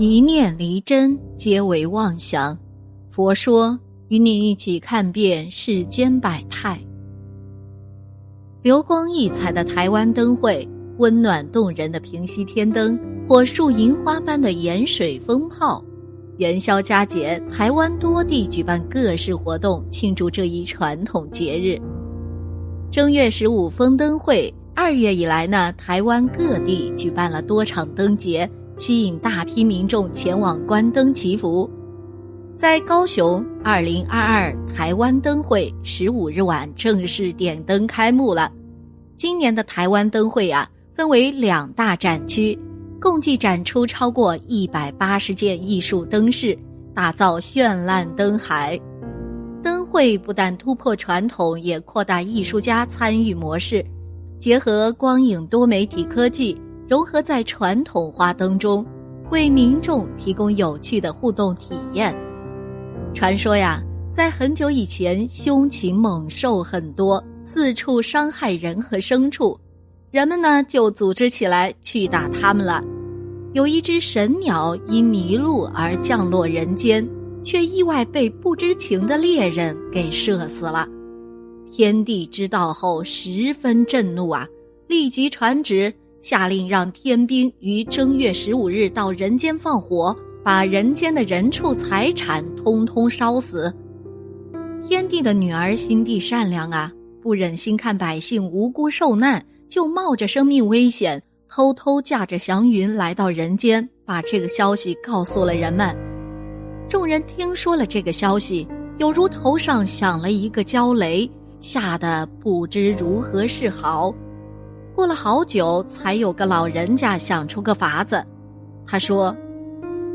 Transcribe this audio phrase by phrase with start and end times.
[0.00, 2.56] 一念离真，皆为妄想。
[3.10, 6.78] 佛说，与你一起看遍世间百态。
[8.62, 15.84] 流光溢彩的台湾灯会，温暖动人的平西天灯，火树银花般的盐水风炮。
[16.36, 21.76] 元宵佳节，台湾多地举办各式活动庆祝这一传统节日。
[22.88, 28.48] 正月十五封灯会，二月以来呢，台湾各地举办了多场灯节。
[28.78, 31.68] 吸引大批民众前往观灯祈福，
[32.56, 38.50] 在高雄，二零二二台湾灯会十五日晚正式点灯开幕了。
[39.16, 42.56] 今年的台湾灯会啊，分为两大展区，
[43.00, 46.56] 共计展出超过一百八十件艺术灯饰，
[46.94, 48.78] 打造绚烂灯海。
[49.60, 53.84] 灯会不但突破传统，也扩大艺术家参与模式，
[54.38, 56.56] 结合光影多媒体科技。
[56.88, 58.84] 融合在传统花灯中，
[59.30, 62.16] 为民众提供有趣的互动体验。
[63.12, 69.58] 传说呀，在很久以前，凶禽猛兽很多，四处伤害人和牲畜，
[70.10, 72.82] 人们呢就组织起来去打它们了。
[73.52, 77.06] 有一只神鸟因迷路而降落人间，
[77.42, 80.88] 却意外被不知情的猎人给射死了。
[81.70, 84.48] 天帝知道后十分震怒啊，
[84.86, 85.92] 立即传旨。
[86.20, 93.72] 下令让天兵于正月十五日到人间放火，把人间的人畜财产通通烧死。
[94.86, 105.94] 天帝的女儿心地善良啊，不忍心看百姓无辜受难，就冒着生命危险，偷偷驾着祥云来到人间，把这个消息告诉了人们。
[106.88, 108.66] 众人听说了这个消息，
[108.96, 114.12] 犹如头上响了一个焦雷，吓得不知如何是好。
[114.98, 118.20] 过了好久，才有个老人家想出个法子。
[118.84, 119.32] 他说，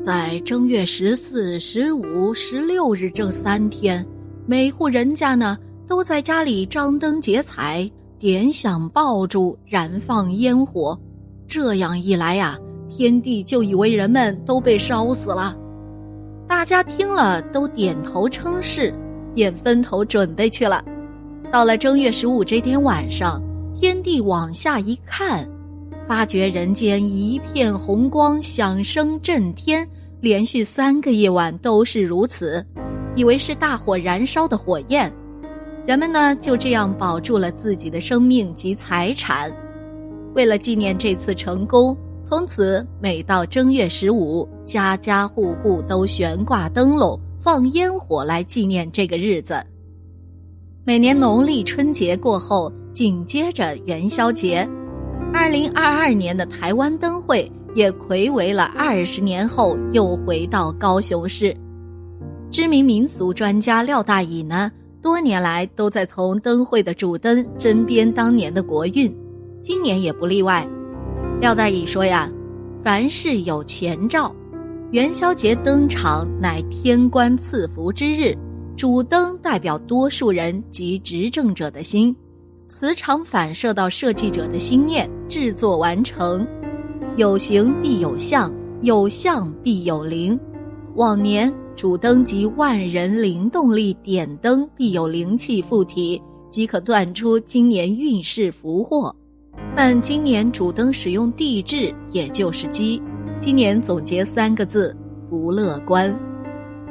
[0.00, 4.06] 在正月十四、十五、十六日这三天，
[4.46, 7.90] 每户人家呢都在家里张灯结彩、
[8.20, 10.96] 点响爆竹、燃放烟火。
[11.48, 12.56] 这样一来呀，
[12.88, 15.56] 天帝就以为人们都被烧死了。
[16.46, 18.94] 大家听了都点头称是，
[19.34, 20.84] 便分头准备去了。
[21.50, 23.42] 到了正月十五这天晚上。
[23.80, 25.48] 天地往下一看，
[26.04, 29.88] 发觉人间一片红光，响声震天，
[30.20, 32.66] 连续三个夜晚都是如此，
[33.14, 35.12] 以为是大火燃烧的火焰。
[35.86, 39.48] 人们呢就这样保住了自己的生命及财产。
[40.34, 49.64] 为了纪念这次成功，从此每到正月十五，家家户户都悬挂灯笼、放烟火来纪念这个日子。
[50.82, 52.72] 每年农历春节过后。
[52.98, 54.68] 紧接着元宵节，
[55.32, 61.56] 二零二二年的台湾灯会也魁违了二十年后又回到高雄市。
[62.50, 64.68] 知名民俗专家廖大乙呢，
[65.00, 69.16] 多年来都在从灯会的主灯针砭当年的国运，
[69.62, 70.66] 今年也不例外。
[71.40, 72.28] 廖大乙说呀
[72.82, 74.34] ：“凡事有前兆，
[74.90, 78.36] 元宵节登场乃天官赐福之日，
[78.76, 82.12] 主灯代表多数人及执政者的心。”
[82.68, 86.46] 磁场反射到设计者的心念，制作完成。
[87.16, 88.52] 有形必有相，
[88.82, 90.38] 有相必有灵。
[90.94, 96.20] 往年主灯及万人灵动力点灯，必有灵气附体，
[96.50, 99.14] 即可断出今年运势福祸。
[99.74, 103.02] 但今年主灯使用地质，也就是鸡。
[103.40, 104.94] 今年总结三个字：
[105.30, 106.14] 不乐观。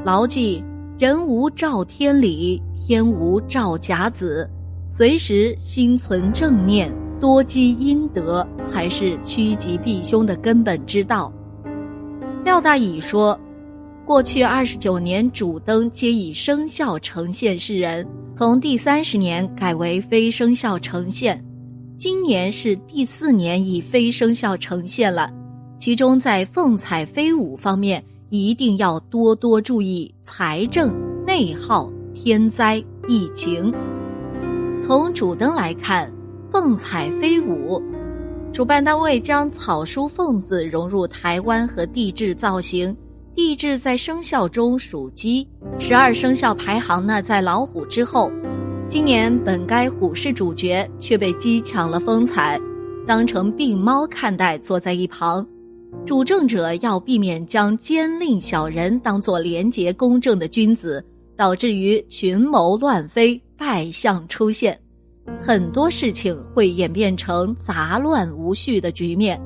[0.04, 0.64] 牢记：
[0.98, 4.50] 人无照天理，天无照甲子。
[4.90, 6.90] 随时心存正念，
[7.20, 11.32] 多积阴德，才是趋吉避凶的根本之道。
[12.46, 13.38] 廖大乙说
[14.08, 21.44] ：“过去二十九年主灯皆以生肖呈现世人，从第三十年改为非生肖呈现，
[21.98, 25.30] 今年是第四年以非生肖呈现了。
[25.78, 30.96] 其中在凤彩飞舞方面，一定要多多注意财政、
[31.26, 33.74] 内耗、天灾、疫情。”
[34.80, 36.12] 从主灯来看，
[36.52, 37.82] 凤彩飞舞，
[38.54, 42.96] 主办单位将草书凤字融入台湾和地质造型。
[43.34, 45.48] 地质在生肖中属鸡，
[45.80, 48.32] 十二生肖排行呢在老虎之后。
[48.88, 52.60] 今年本该虎是主角，却被鸡抢了风采，
[53.06, 55.46] 当成病猫看待，坐在一旁。
[56.06, 61.04] 主政者要避免将奸佞小人当作廉洁公正的君子，
[61.36, 63.40] 导致于群谋乱飞。
[63.58, 64.80] 败相出现，
[65.40, 69.42] 很多事情会演变成杂乱无序的局面。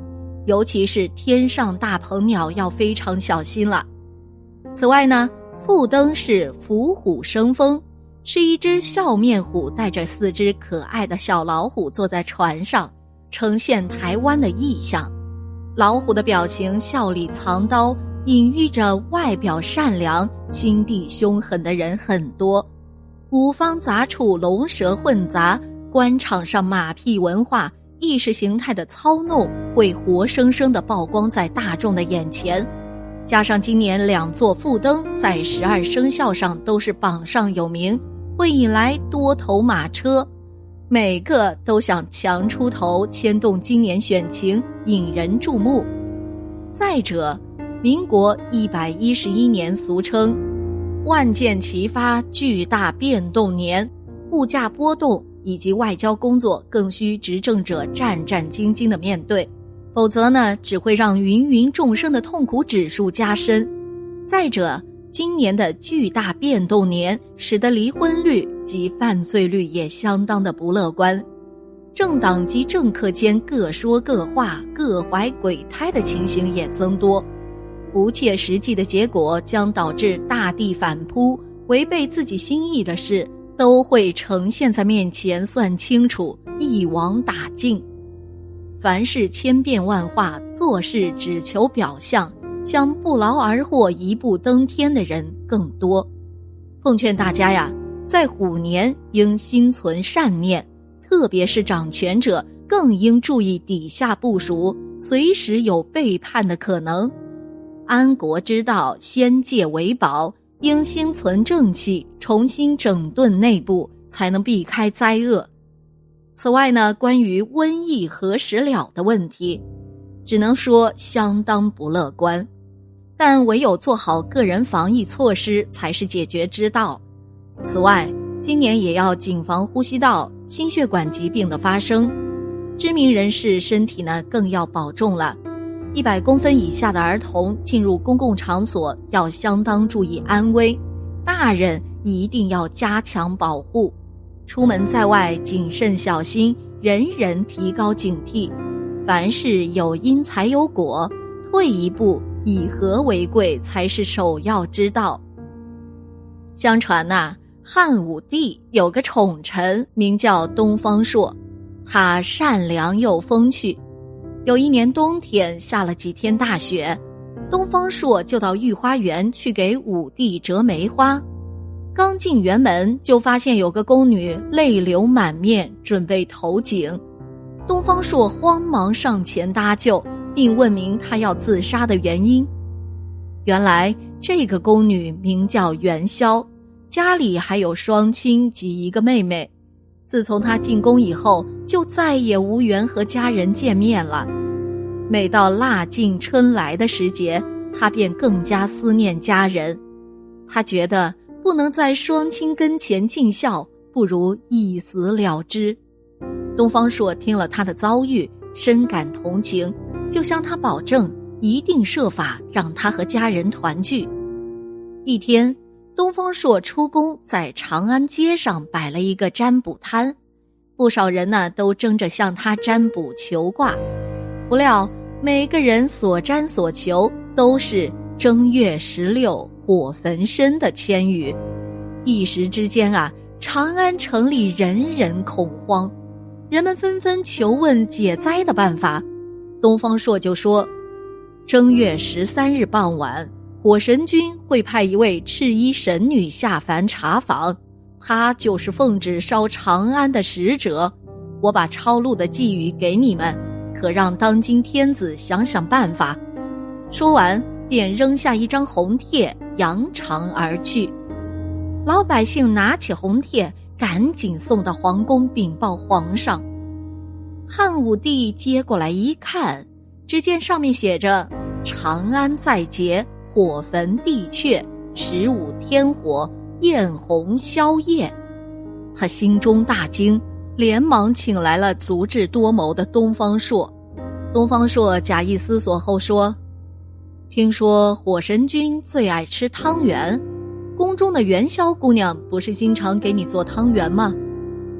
[0.48, 3.86] 尤其是天上大鹏鸟要非常小心了。
[4.74, 5.30] 此外呢，
[5.66, 7.82] 副灯是伏虎生风，
[8.24, 12.92] 是一只笑面虎带着四只可爱的小老虎坐在船上，
[13.30, 15.12] 呈现台湾的意象。
[15.78, 22.68] 老虎的表情笑里藏刀，隐喻着外表善良、心地凶狠的人很多。
[23.32, 25.58] 五方杂处，龙蛇混杂，
[25.90, 32.68] 官场上马屁文化、意识形态的操弄会活生生的曝光在大众的眼前。
[33.26, 37.98] 加上今年两座副灯在十二生肖上都是榜上有名，
[38.38, 40.28] 会引来多头马车。
[40.90, 45.86] 每个都想强出头，牵动今年选情，引人注目。
[46.74, 47.40] 再者，
[47.82, 50.36] 民国一百一十一年俗称
[51.06, 53.90] “万箭齐发”巨大变动年，
[54.32, 59.48] 物价波动以及外交工作更需执政者战战兢兢的面对，
[59.94, 63.68] 否则呢，只会让芸芸众生的痛苦指数加深。
[64.28, 64.82] 再者，
[65.12, 71.22] 今年的巨大变动年，使得离婚率及犯罪率也相当的不乐观，
[71.96, 77.22] 政党及政客间各说各话、各怀鬼胎的情形也增多，
[77.92, 87.84] 不切实际的结果将导致大地反扑，违背自己心意的事都会呈现在面前，算清楚，一网打尽。
[88.80, 92.32] 凡事千变万化，做事只求表象。
[92.64, 96.08] 想不劳而获、一步登天的人更多，
[96.80, 97.74] 奉劝大家呀，
[98.06, 100.64] 在虎年应心存善念，
[101.02, 107.12] 特别是掌权者更应注意底下部署，随时有背叛的可能。
[107.92, 115.46] 安国之道，先戒为宝，应心存正气，重新整顿内部，才能避开灾厄。
[116.34, 119.62] 此外呢，关于瘟疫何时了的问题。
[120.24, 122.48] 只能说相当不乐观，
[123.18, 126.98] 但唯有做好个人防疫措施才是解决之道。
[127.66, 128.10] 此外，
[128.42, 132.10] 今年也要谨防呼吸道、心血管疾病的发生。
[132.78, 135.36] 知名人士身体呢更要保重了。
[135.94, 140.78] 一百公分以下的儿童进入公共场所要相当注意安危，
[141.26, 143.94] 大人一定要加强保护。
[144.48, 148.50] 出门在外谨慎小心，人人提高警惕。
[149.06, 151.12] 凡事有因才有果，
[151.52, 155.20] 退一步以和为贵才是首要之道。
[156.56, 161.36] 相传呐，汉武帝有个宠臣名叫东方朔，
[161.86, 163.78] 他善良又风趣。
[164.44, 166.98] 有一年冬天下了几天大雪，
[167.48, 171.22] 东方朔就到御花园去给武帝折梅花。
[171.94, 177.00] 刚进园门，就发现有个宫女泪流满面，准备投井。
[177.68, 180.04] 东方朔慌忙上前搭救，
[180.34, 182.44] 并问明她要自杀的原因。
[183.44, 186.44] 原来这个宫女名叫元宵，
[186.90, 189.48] 家里还有双亲及一个妹妹。
[190.12, 194.28] 自从她进宫以后，就再也无缘和家人见面了。
[195.10, 197.42] 每到腊尽春来的时节，
[197.74, 199.80] 她便更加思念家人。
[200.50, 205.74] 她觉得不能在双亲跟前尽孝，不如一死了之。
[206.58, 209.74] 东方朔听了他的遭遇，深感同情，
[210.12, 211.10] 就向他保证
[211.40, 214.06] 一定设法让他和家人团聚。
[215.06, 215.56] 一天，
[215.96, 220.16] 东方朔出宫，在长安街上摆了一个占卜摊，
[220.76, 223.76] 不少人呢都争着向他占卜求卦。
[224.50, 224.90] 不料，
[225.22, 231.36] 每个人所占所求都是正月十六火焚身的签语，
[232.06, 235.92] 一时之间啊，长安城里人人恐慌。
[236.50, 239.02] 人们纷纷求问解灾的办法，
[239.62, 240.68] 东方朔就说
[241.48, 243.30] ：“正月十三日傍晚，
[243.64, 247.56] 火神君会派一位赤衣神女下凡查访，
[248.00, 250.92] 她就是奉旨烧长安的使者。
[251.42, 253.38] 我把抄录的寄语给你们，
[253.76, 256.18] 可让当今天子想想办法。”
[256.92, 260.92] 说完，便扔下一张红帖，扬长而去。
[261.86, 263.52] 老百姓拿起红帖。
[263.78, 266.40] 赶紧送到皇宫禀报皇上。
[267.50, 269.66] 汉武帝接过来一看，
[270.06, 271.28] 只见上面写着
[271.66, 273.04] “长安在劫，
[273.34, 274.62] 火焚地阙，
[274.94, 278.14] 十五天火，焰红宵夜”。
[278.94, 280.20] 他心中大惊，
[280.58, 283.72] 连忙请来了足智多谋的东方朔。
[284.34, 286.36] 东方朔假意思索后说
[287.30, 290.20] ：“听说火神君最爱吃汤圆。”
[290.78, 294.14] 宫中的元宵姑娘不是经常给你做汤圆吗？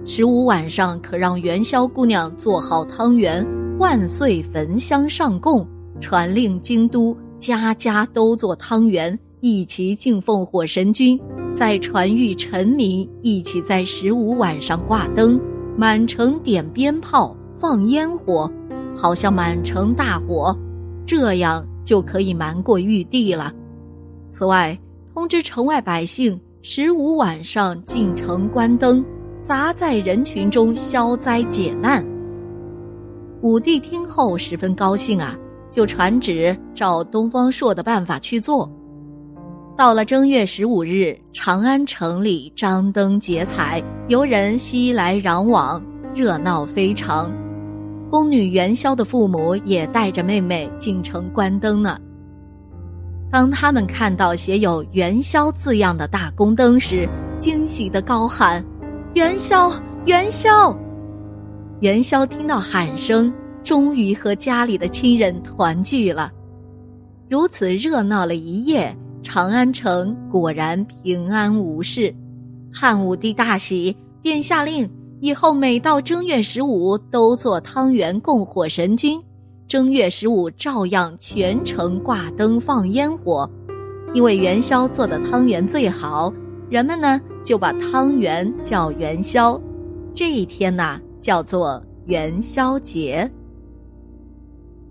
[0.06, 3.46] 十五晚上可让元宵姑娘做好汤圆，
[3.78, 5.66] 万岁焚香上供，
[6.00, 11.20] 传令京都家家都做汤圆，一起敬奉火神君，
[11.52, 15.42] 再传谕臣民一起在十五晚上挂灯，
[15.76, 18.50] 满城点鞭炮、放烟火，
[18.96, 20.56] 好像满城大火，
[21.04, 23.52] 这样就可以瞒过玉帝了。
[24.30, 24.80] 此外，
[25.16, 29.04] 通知城外百姓，十五晚上进城观灯，
[29.42, 32.06] 杂在人群中消灾解难。
[33.42, 35.36] 武帝听后十分高兴啊，
[35.72, 38.70] 就传旨照东方朔的办法去做。
[39.78, 45.82] 到了正月十五日，长安城里张灯结彩，游人熙来攘往，
[46.14, 47.32] 热闹非常。
[48.12, 51.98] 宫女元宵的父母也带着妹妹进城观灯呢。
[53.32, 57.08] 当他们看到写有“元宵”字样的大宫灯时，
[57.40, 58.64] 惊喜的高喊
[59.16, 59.72] ：“元宵，
[60.06, 60.78] 元宵！”
[61.80, 66.32] 元宵听到喊声，终于和家里的亲人团聚了。
[67.30, 72.14] 如此热闹了一夜，长安城果然平安无事。
[72.74, 74.90] 汉武帝大喜，便下令
[75.20, 79.22] 以后每到正月十五都做汤圆供火神君。
[79.68, 83.50] 正月十五照样全城挂灯放烟火，
[84.14, 86.34] 因为元宵做的汤圆最好，
[86.70, 89.58] 人们呢就把汤圆叫元宵。
[90.14, 93.32] 这一天呢叫做元宵节。